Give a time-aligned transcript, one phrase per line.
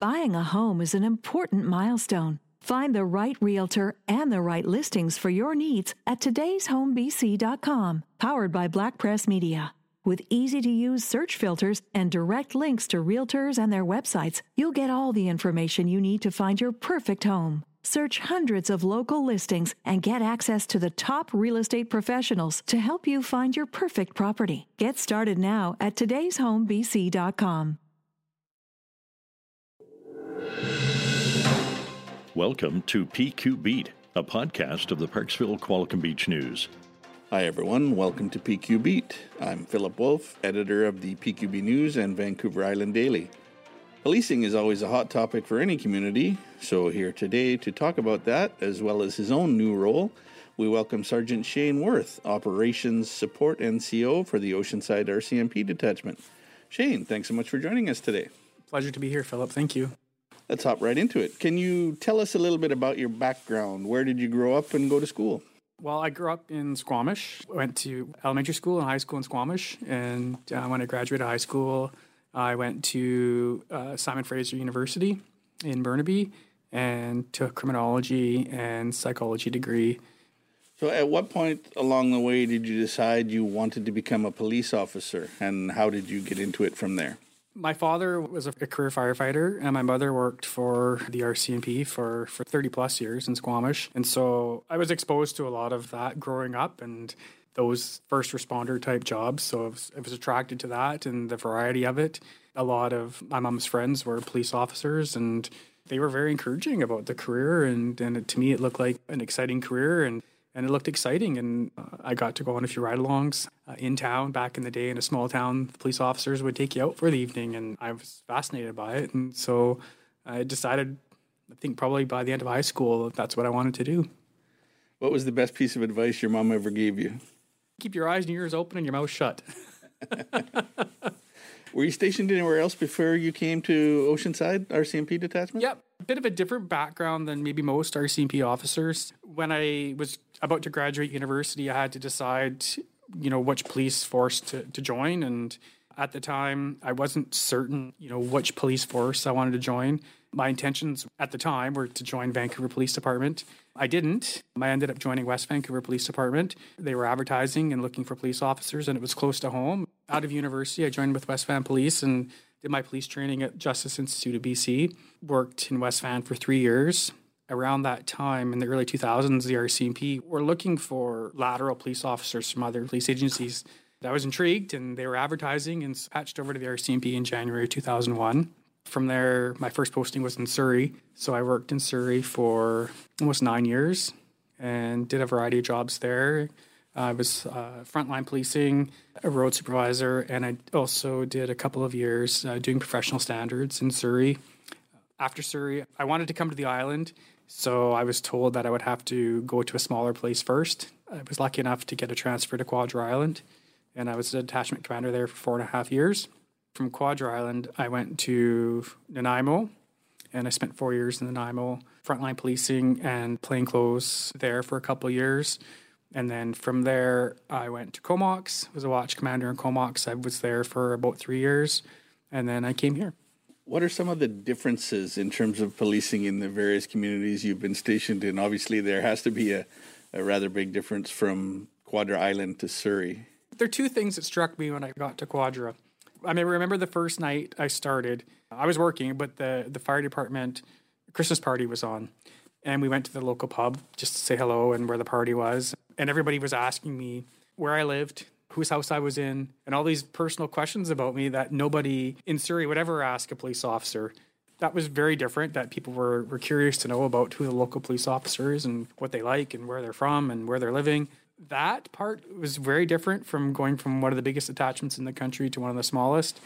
[0.00, 2.38] Buying a home is an important milestone.
[2.62, 8.66] Find the right realtor and the right listings for your needs at today'shomebc.com, powered by
[8.66, 9.74] Black Press Media.
[10.02, 14.72] With easy to use search filters and direct links to realtors and their websites, you'll
[14.72, 17.62] get all the information you need to find your perfect home.
[17.82, 22.78] Search hundreds of local listings and get access to the top real estate professionals to
[22.78, 24.66] help you find your perfect property.
[24.78, 27.76] Get started now at today'shomebc.com.
[32.40, 36.68] Welcome to PQ Beat, a podcast of the Parksville Qualicum Beach News.
[37.28, 37.96] Hi, everyone.
[37.96, 39.18] Welcome to PQ Beat.
[39.42, 43.28] I'm Philip Wolf, editor of the PQB News and Vancouver Island Daily.
[44.04, 48.24] Policing is always a hot topic for any community, so here today to talk about
[48.24, 50.10] that, as well as his own new role,
[50.56, 56.18] we welcome Sergeant Shane Worth, Operations Support NCO for the Oceanside RCMP Detachment.
[56.70, 58.30] Shane, thanks so much for joining us today.
[58.70, 59.50] Pleasure to be here, Philip.
[59.50, 59.90] Thank you.
[60.50, 61.38] Let's hop right into it.
[61.38, 63.86] Can you tell us a little bit about your background?
[63.86, 65.44] Where did you grow up and go to school?
[65.80, 67.42] Well, I grew up in Squamish.
[67.48, 71.36] Went to elementary school and high school in Squamish, and uh, when I graduated high
[71.36, 71.92] school,
[72.34, 75.20] I went to uh, Simon Fraser University
[75.64, 76.32] in Burnaby
[76.72, 80.00] and took criminology and psychology degree.
[80.80, 84.32] So, at what point along the way did you decide you wanted to become a
[84.32, 87.18] police officer, and how did you get into it from there?
[87.60, 92.42] My father was a career firefighter, and my mother worked for the RCMP for, for
[92.42, 93.90] 30 plus years in Squamish.
[93.94, 97.14] And so I was exposed to a lot of that growing up and
[97.54, 99.42] those first responder type jobs.
[99.42, 102.18] So I was, attracted to that and the variety of it.
[102.56, 105.48] A lot of my mom's friends were police officers, and
[105.86, 107.64] they were very encouraging about the career.
[107.64, 110.02] And, and to me, it looked like an exciting career.
[110.02, 110.22] And
[110.54, 111.38] and it looked exciting.
[111.38, 114.56] And uh, I got to go on a few ride alongs uh, in town back
[114.56, 115.68] in the day in a small town.
[115.72, 118.96] The police officers would take you out for the evening, and I was fascinated by
[118.96, 119.14] it.
[119.14, 119.78] And so
[120.26, 120.96] I decided,
[121.50, 124.08] I think probably by the end of high school, that's what I wanted to do.
[124.98, 127.20] What was the best piece of advice your mom ever gave you?
[127.80, 129.40] Keep your eyes and ears open and your mouth shut.
[131.72, 135.62] Were you stationed anywhere else before you came to Oceanside RCMP detachment?
[135.62, 135.82] Yep.
[136.00, 139.12] A bit of a different background than maybe most RCMP officers.
[139.22, 142.64] When I was about to graduate university, I had to decide,
[143.14, 145.22] you know, which police force to, to join.
[145.22, 145.56] And
[145.98, 150.00] at the time, I wasn't certain, you know, which police force I wanted to join.
[150.32, 153.44] My intentions at the time were to join Vancouver Police Department.
[153.76, 154.42] I didn't.
[154.58, 156.54] I ended up joining West Vancouver Police Department.
[156.78, 159.86] They were advertising and looking for police officers, and it was close to home.
[160.08, 162.30] Out of university, I joined with West Van Police and
[162.62, 164.94] did my police training at Justice Institute of BC.
[165.26, 167.12] Worked in West Van for three years.
[167.48, 172.50] Around that time, in the early 2000s, the RCMP were looking for lateral police officers
[172.50, 173.64] from other police agencies.
[174.04, 177.66] I was intrigued, and they were advertising and patched over to the RCMP in January
[177.66, 178.50] 2001.
[178.84, 180.94] From there, my first posting was in Surrey.
[181.14, 182.90] So I worked in Surrey for
[183.20, 184.12] almost nine years
[184.58, 186.48] and did a variety of jobs there.
[186.94, 188.90] I was uh, frontline policing,
[189.22, 193.80] a road supervisor, and I also did a couple of years uh, doing professional standards
[193.80, 194.38] in Surrey.
[195.18, 197.12] After Surrey, I wanted to come to the island,
[197.46, 200.88] so I was told that I would have to go to a smaller place first.
[201.12, 203.42] I was lucky enough to get a transfer to Quadra Island,
[203.94, 206.28] and I was a detachment commander there for four and a half years.
[206.74, 209.70] From Quadra Island, I went to Nanaimo,
[210.32, 215.08] and I spent four years in Nanaimo, frontline policing and plainclothes there for a couple
[215.08, 215.58] of years.
[216.12, 220.08] And then from there, I went to Comox, was a watch commander in Comox.
[220.08, 221.82] I was there for about three years,
[222.32, 223.14] and then I came here.
[223.64, 227.60] What are some of the differences in terms of policing in the various communities you've
[227.60, 228.38] been stationed in?
[228.38, 229.66] Obviously, there has to be a,
[230.12, 233.26] a rather big difference from Quadra Island to Surrey.
[233.56, 235.74] There are two things that struck me when I got to Quadra.
[236.24, 240.02] I mean, remember the first night I started, I was working, but the, the fire
[240.02, 240.62] department
[241.12, 242.08] Christmas party was on.
[242.62, 245.34] And we went to the local pub just to say hello and where the party
[245.34, 245.74] was.
[245.96, 247.24] And everybody was asking me
[247.56, 251.28] where I lived, whose house I was in, and all these personal questions about me
[251.28, 254.12] that nobody in Surrey would ever ask a police officer.
[254.58, 257.80] That was very different, that people were, were curious to know about who the local
[257.80, 261.08] police officers and what they like and where they're from and where they're living
[261.48, 265.12] that part was very different from going from one of the biggest attachments in the
[265.12, 266.40] country to one of the smallest.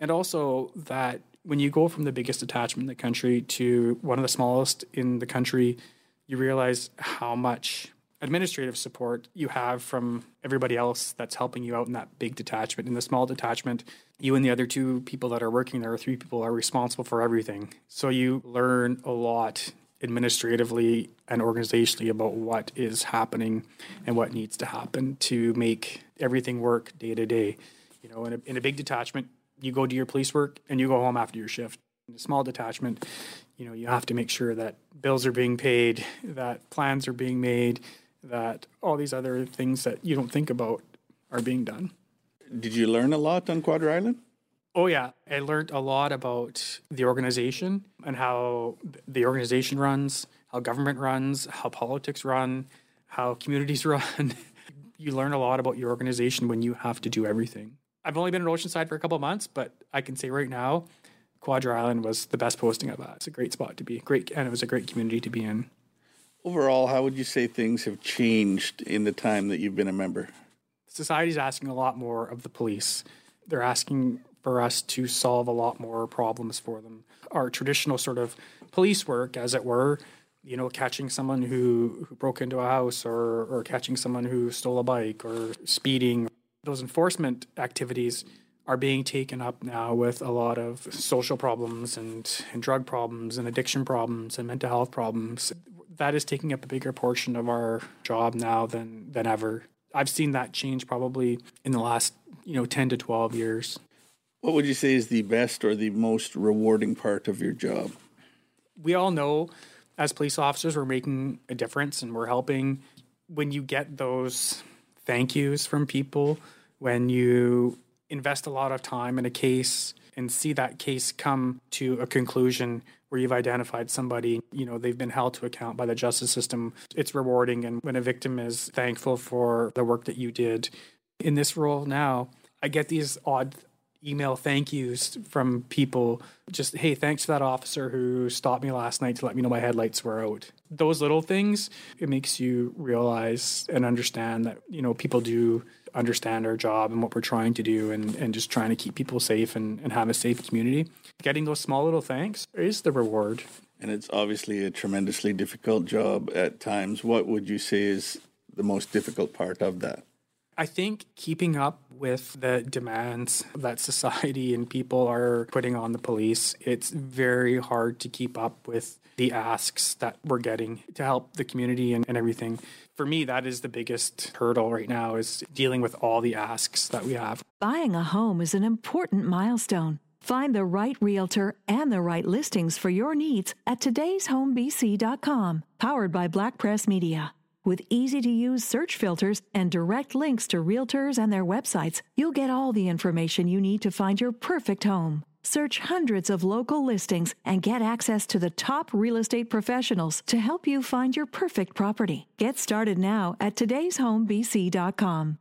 [0.00, 4.18] And also that when you go from the biggest attachment in the country to one
[4.18, 5.78] of the smallest in the country,
[6.26, 7.92] you realize how much
[8.22, 12.86] administrative support you have from everybody else that's helping you out in that big detachment.
[12.86, 13.82] In the small detachment,
[14.18, 17.04] you and the other two people that are working there, or three people, are responsible
[17.04, 17.72] for everything.
[17.88, 19.72] So you learn a lot
[20.02, 23.64] administratively and organizationally about what is happening
[24.06, 27.56] and what needs to happen to make everything work day to day.
[28.02, 29.28] You know, in a, in a big detachment,
[29.60, 31.78] you go do your police work and you go home after your shift.
[32.08, 33.06] In a small detachment,
[33.56, 37.12] you know, you have to make sure that bills are being paid, that plans are
[37.12, 37.80] being made,
[38.24, 40.82] that all these other things that you don't think about
[41.30, 41.92] are being done.
[42.58, 44.18] Did you learn a lot on Quadra Island?
[44.74, 45.10] Oh, yeah.
[45.30, 48.76] I learned a lot about the organization and how
[49.06, 52.66] the organization runs, how government runs, how politics run,
[53.06, 54.34] how communities run.
[54.96, 57.76] you learn a lot about your organization when you have to do everything.
[58.04, 60.48] I've only been in Oceanside for a couple of months, but I can say right
[60.48, 60.84] now,
[61.40, 63.16] Quadra Island was the best posting I've had.
[63.16, 63.98] It's a great spot to be.
[64.00, 65.70] Great, and it was a great community to be in.
[66.44, 69.92] Overall, how would you say things have changed in the time that you've been a
[69.92, 70.28] member?
[70.86, 73.04] Society's asking a lot more of the police.
[73.46, 77.04] They're asking for us to solve a lot more problems for them.
[77.30, 78.34] Our traditional sort of
[78.72, 79.98] police work, as it were,
[80.42, 84.50] you know, catching someone who, who broke into a house or, or catching someone who
[84.50, 86.28] stole a bike or speeding,
[86.64, 88.24] those enforcement activities
[88.66, 93.38] are being taken up now with a lot of social problems and, and drug problems
[93.38, 95.52] and addiction problems and mental health problems.
[95.96, 99.64] That is taking up a bigger portion of our job now than, than ever.
[99.94, 102.14] I've seen that change probably in the last,
[102.44, 103.78] you know, 10 to 12 years.
[104.40, 107.92] What would you say is the best or the most rewarding part of your job?
[108.80, 109.50] We all know
[109.98, 112.82] as police officers, we're making a difference and we're helping.
[113.28, 114.62] When you get those
[115.10, 116.38] thank yous from people,
[116.78, 117.76] when you
[118.10, 122.06] invest a lot of time in a case and see that case come to a
[122.06, 126.30] conclusion where you've identified somebody, you know, they've been held to account by the justice
[126.30, 126.72] system.
[126.94, 127.64] It's rewarding.
[127.64, 130.70] And when a victim is thankful for the work that you did
[131.18, 132.28] in this role now,
[132.62, 133.56] I get these odd
[134.04, 136.22] email thank yous from people.
[136.50, 139.48] Just hey thanks to that officer who stopped me last night to let me know
[139.48, 140.50] my headlights were out.
[140.70, 145.64] Those little things it makes you realize and understand that you know people do
[145.94, 148.94] understand our job and what we're trying to do and, and just trying to keep
[148.94, 150.88] people safe and, and have a safe community.
[151.22, 153.42] Getting those small little thanks is the reward.
[153.80, 157.02] And it's obviously a tremendously difficult job at times.
[157.02, 158.20] What would you say is
[158.54, 160.04] the most difficult part of that
[160.60, 165.98] I think keeping up with the demands that society and people are putting on the
[165.98, 171.32] police, it's very hard to keep up with the asks that we're getting to help
[171.38, 172.58] the community and, and everything.
[172.94, 176.88] For me, that is the biggest hurdle right now is dealing with all the asks
[176.88, 177.42] that we have.
[177.58, 179.98] Buying a home is an important milestone.
[180.20, 186.28] Find the right realtor and the right listings for your needs at today'shomebc.com, powered by
[186.28, 187.32] Black Press Media.
[187.62, 192.32] With easy to use search filters and direct links to realtors and their websites, you'll
[192.32, 195.24] get all the information you need to find your perfect home.
[195.42, 200.38] Search hundreds of local listings and get access to the top real estate professionals to
[200.38, 202.28] help you find your perfect property.
[202.38, 205.38] Get started now at today'shomebc.com.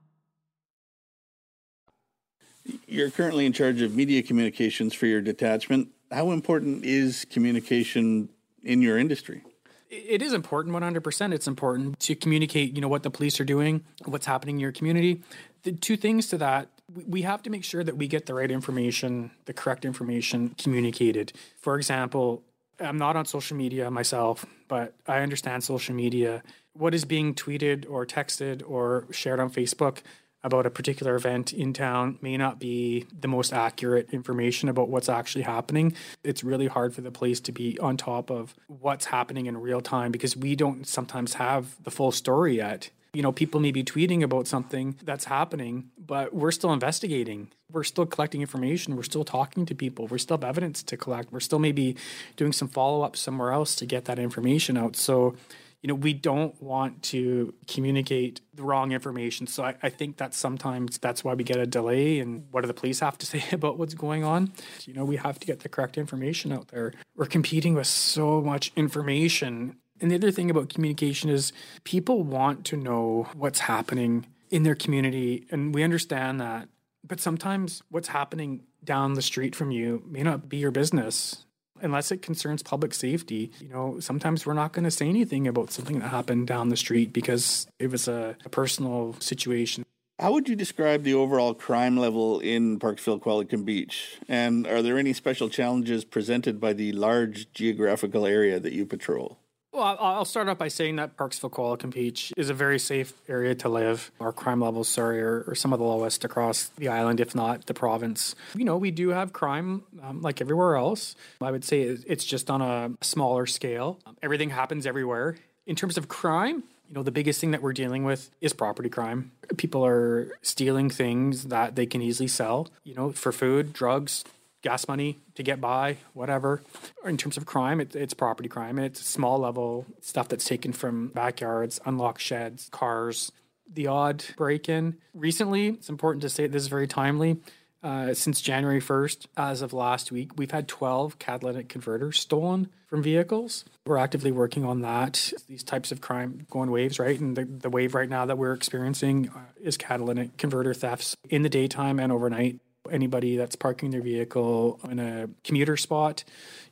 [2.85, 5.87] You're currently in charge of media communications for your detachment.
[6.11, 8.27] How important is communication
[8.61, 9.41] in your industry?
[9.89, 13.83] It is important 100% it's important to communicate you know what the police are doing
[14.05, 15.21] what's happening in your community.
[15.63, 16.69] The two things to that
[17.07, 21.33] we have to make sure that we get the right information the correct information communicated.
[21.57, 22.43] For example
[22.79, 26.43] i'm not on social media myself but i understand social media.
[26.73, 29.99] What is being tweeted or texted or shared on facebook
[30.43, 35.09] about a particular event in town may not be the most accurate information about what's
[35.09, 35.93] actually happening.
[36.23, 39.81] It's really hard for the police to be on top of what's happening in real
[39.81, 42.89] time because we don't sometimes have the full story yet.
[43.13, 47.49] You know, people may be tweeting about something that's happening, but we're still investigating.
[47.71, 48.95] We're still collecting information.
[48.95, 50.07] We're still talking to people.
[50.07, 51.31] We're still have evidence to collect.
[51.31, 51.95] We're still maybe
[52.35, 54.95] doing some follow up somewhere else to get that information out.
[54.95, 55.35] So,
[55.81, 59.47] you know, we don't want to communicate the wrong information.
[59.47, 62.67] So I, I, think that sometimes that's why we get a delay and what do
[62.67, 64.51] the police have to say about what's going on?
[64.85, 66.93] You know, we have to get the correct information out there.
[67.15, 69.77] We're competing with so much information.
[70.01, 74.75] And the other thing about communication is people want to know what's happening in their
[74.75, 75.45] community.
[75.49, 76.67] And we understand that.
[77.07, 81.45] But sometimes what's happening down the street from you may not be your business
[81.81, 85.71] unless it concerns public safety, you know, sometimes we're not going to say anything about
[85.71, 89.85] something that happened down the street because it was a, a personal situation.
[90.19, 94.17] How would you describe the overall crime level in Parksville Qualicum Beach?
[94.27, 99.39] And are there any special challenges presented by the large geographical area that you patrol?
[99.71, 103.53] Well, I'll start off by saying that Parksville Qualicum Beach is a very safe area
[103.55, 104.11] to live.
[104.19, 107.67] Our crime levels, sorry, are, are, some of the lowest across the island, if not
[107.67, 108.35] the province.
[108.55, 111.15] You know, we do have crime um, like everywhere else.
[111.39, 113.99] I would say it's just on a smaller scale.
[114.23, 115.37] Everything happens everywhere.
[115.67, 118.89] In terms of crime, you know, the biggest thing that we're dealing with is property
[118.89, 119.31] crime.
[119.57, 124.23] People are stealing things that they can easily sell, you know, for food, drugs,
[124.61, 126.61] gas money to get by, whatever.
[127.05, 130.73] In terms of crime, it, it's property crime, and it's small level stuff that's taken
[130.73, 133.31] from backyards, unlocked sheds, cars,
[133.71, 134.97] the odd break in.
[135.13, 137.39] Recently, it's important to say this is very timely.
[137.81, 143.01] Uh, since January 1st, as of last week, we've had 12 catalytic converters stolen from
[143.01, 143.63] vehicles.
[143.85, 145.31] We're actively working on that.
[145.47, 147.17] These types of crime go waves, right?
[147.17, 151.43] And the, the wave right now that we're experiencing uh, is catalytic converter thefts in
[151.43, 152.59] the daytime and overnight.
[152.91, 156.23] Anybody that's parking their vehicle in a commuter spot,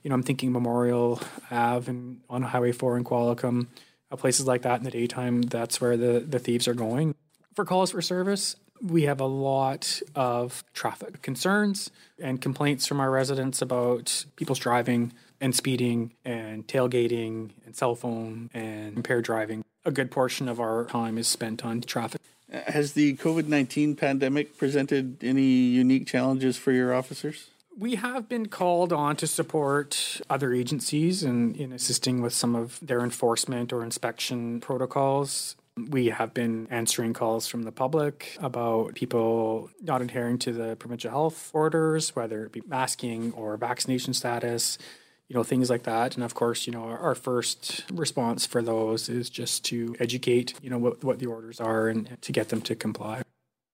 [0.04, 1.22] you know, I'm thinking Memorial
[1.52, 3.68] Ave and on Highway 4 in Qualicum,
[4.12, 7.16] uh, places like that in the daytime, that's where the, the thieves are going.
[7.56, 13.10] For calls for service, we have a lot of traffic concerns and complaints from our
[13.10, 19.64] residents about people's driving and speeding and tailgating and cell phone and impaired driving.
[19.86, 22.22] A good portion of our time is spent on traffic.
[22.52, 27.50] Has the COVID 19 pandemic presented any unique challenges for your officers?
[27.78, 32.80] We have been called on to support other agencies in, in assisting with some of
[32.82, 35.56] their enforcement or inspection protocols.
[35.78, 41.12] We have been answering calls from the public about people not adhering to the provincial
[41.12, 44.80] health orders, whether it be masking or vaccination status,
[45.28, 46.16] you know, things like that.
[46.16, 50.54] And of course, you know, our, our first response for those is just to educate,
[50.62, 53.24] you know, what, what the orders are and to get them to comply.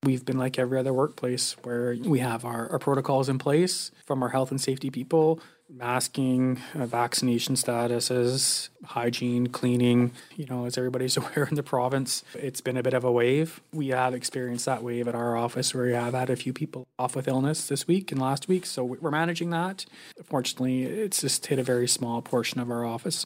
[0.04, 4.22] We've been like every other workplace where we have our, our protocols in place from
[4.22, 10.12] our health and safety people masking, uh, vaccination statuses, hygiene, cleaning.
[10.36, 13.62] You know, as everybody's aware in the province, it's been a bit of a wave.
[13.72, 16.86] We have experienced that wave at our office where we have had a few people
[17.00, 18.66] off with illness this week and last week.
[18.66, 19.86] So we're managing that.
[20.24, 23.26] Fortunately, it's just hit a very small portion of our office.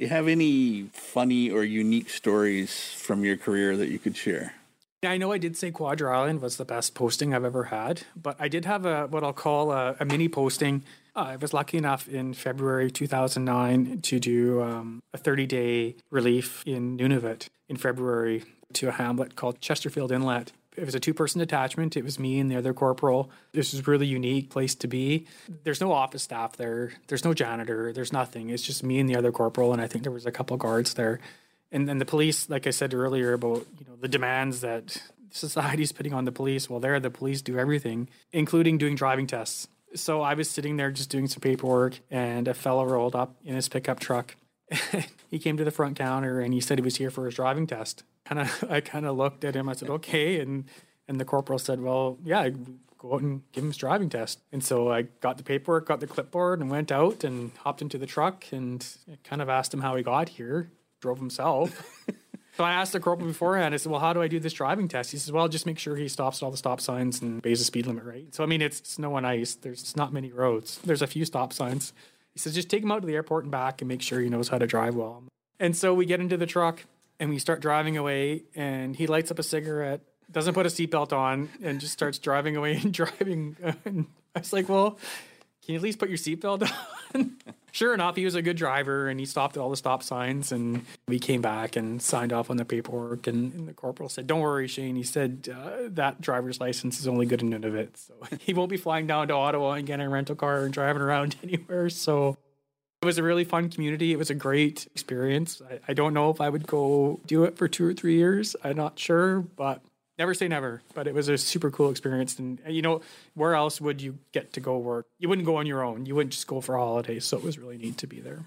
[0.00, 4.54] You have any funny or unique stories from your career that you could share?
[5.04, 8.34] I know I did say Quadra Island was the best posting I've ever had, but
[8.38, 10.84] I did have a what I'll call a, a mini posting.
[11.14, 16.62] Uh, I was lucky enough in February 2009 to do um, a 30 day relief
[16.64, 21.40] in Nunavut in February to a hamlet called Chesterfield Inlet it was a two person
[21.40, 21.96] detachment.
[21.96, 23.30] It was me and the other corporal.
[23.52, 25.26] This was really unique place to be.
[25.64, 26.92] There's no office staff there.
[27.08, 27.92] There's no janitor.
[27.92, 28.50] There's nothing.
[28.50, 30.94] It's just me and the other corporal, and I think there was a couple guards
[30.94, 31.20] there.
[31.72, 35.92] And then the police, like I said earlier about you know the demands that society's
[35.92, 36.70] putting on the police.
[36.70, 39.68] Well, there the police do everything, including doing driving tests.
[39.94, 43.56] So I was sitting there just doing some paperwork, and a fellow rolled up in
[43.56, 44.36] his pickup truck.
[45.28, 47.66] he came to the front counter and he said he was here for his driving
[47.66, 49.68] test kind of I kind of looked at him.
[49.68, 50.64] I said, "Okay," and
[51.08, 52.48] and the corporal said, "Well, yeah,
[52.98, 56.00] go out and give him his driving test." And so I got the paperwork, got
[56.00, 58.86] the clipboard, and went out and hopped into the truck and
[59.24, 60.70] kind of asked him how he got here.
[61.00, 62.04] Drove himself.
[62.56, 63.74] so I asked the corporal beforehand.
[63.74, 65.78] I said, "Well, how do I do this driving test?" He says, "Well, just make
[65.78, 68.44] sure he stops at all the stop signs and obeys the speed limit, right?" So
[68.44, 69.54] I mean, it's snow and ice.
[69.54, 70.78] There's not many roads.
[70.84, 71.92] There's a few stop signs.
[72.34, 74.28] He says, "Just take him out to the airport and back, and make sure he
[74.28, 75.24] knows how to drive well."
[75.58, 76.84] And so we get into the truck
[77.20, 80.00] and we start driving away and he lights up a cigarette
[80.32, 83.56] doesn't put a seatbelt on and just starts driving away and driving.
[83.84, 84.98] And i was like well
[85.64, 86.68] can you at least put your seatbelt
[87.14, 87.36] on?
[87.72, 90.50] Sure enough he was a good driver and he stopped at all the stop signs
[90.50, 94.26] and we came back and signed off on the paperwork and, and the corporal said
[94.26, 94.96] don't worry shane.
[94.96, 98.76] He said uh, that driver's license is only good in nunavut so he won't be
[98.76, 101.88] flying down to ottawa and getting a rental car and driving around anywhere.
[101.90, 102.38] So
[103.02, 104.12] it was a really fun community.
[104.12, 105.62] It was a great experience.
[105.68, 108.54] I, I, don't know if I would go do it for two or three years.
[108.62, 109.80] I'm not sure, but
[110.18, 110.82] never say never.
[110.92, 112.38] But it was a super cool experience.
[112.38, 113.00] And, you know,
[113.34, 115.06] where else would you get to go work?
[115.18, 116.04] You wouldn't go on your own.
[116.04, 117.24] You wouldn't just go for holidays.
[117.24, 118.40] So it was really neat to be there.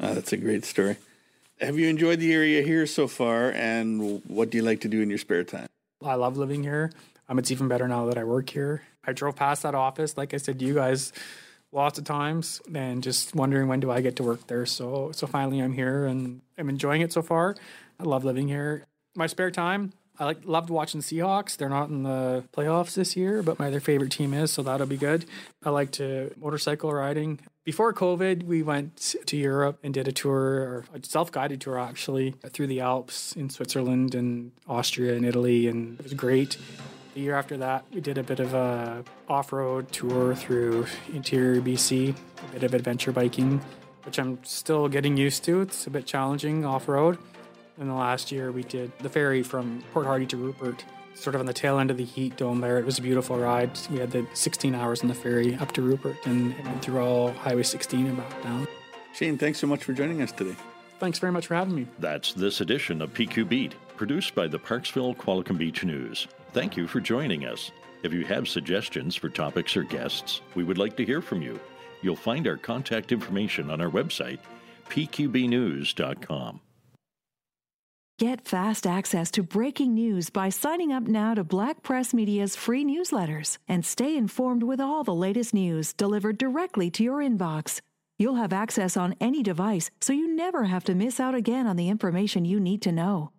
[0.00, 0.96] Oh, that's a great story.
[1.60, 3.50] Have you enjoyed the area here so far?
[3.50, 5.66] And what do you like to do in your spare time?
[6.02, 6.92] I love living here.
[7.28, 8.84] Um, it's even better now that I work here.
[9.04, 11.12] I drove past that office, like I said to you guys
[11.72, 14.66] lots of times and just wondering when do I get to work there.
[14.66, 17.56] So so finally I'm here and I'm enjoying it so far.
[18.00, 18.84] I love living here.
[19.14, 21.56] My spare time, I like loved watching Seahawks.
[21.56, 24.86] They're not in the playoffs this year, but my other favorite team is, so that'll
[24.86, 25.24] be good.
[25.64, 27.38] I like to motorcycle riding.
[27.64, 32.34] Before COVID, we went to Europe and did a tour, or a self-guided tour actually,
[32.50, 36.56] through the Alps in Switzerland and Austria and Italy, and it was great
[37.18, 42.10] The year after that, we did a bit of a off-road tour through interior BC,
[42.10, 43.60] a bit of adventure biking,
[44.04, 45.60] which I'm still getting used to.
[45.62, 47.18] It's a bit challenging off-road.
[47.76, 50.84] And the last year, we did the ferry from Port Hardy to Rupert,
[51.14, 52.78] sort of on the tail end of the heat dome there.
[52.78, 53.76] It was a beautiful ride.
[53.90, 57.32] We had the 16 hours on the ferry up to Rupert and went through all
[57.32, 58.68] Highway 16 and back down.
[59.12, 60.54] Shane, thanks so much for joining us today.
[61.00, 61.88] Thanks very much for having me.
[61.98, 66.28] That's this edition of PQ Beat, produced by the Parksville Qualicum Beach News.
[66.52, 67.70] Thank you for joining us.
[68.02, 71.60] If you have suggestions for topics or guests, we would like to hear from you.
[72.00, 74.38] You'll find our contact information on our website,
[74.88, 76.60] pqbnews.com.
[78.18, 82.84] Get fast access to breaking news by signing up now to Black Press Media's free
[82.84, 87.80] newsletters and stay informed with all the latest news delivered directly to your inbox.
[88.18, 91.76] You'll have access on any device, so you never have to miss out again on
[91.76, 93.30] the information you need to know.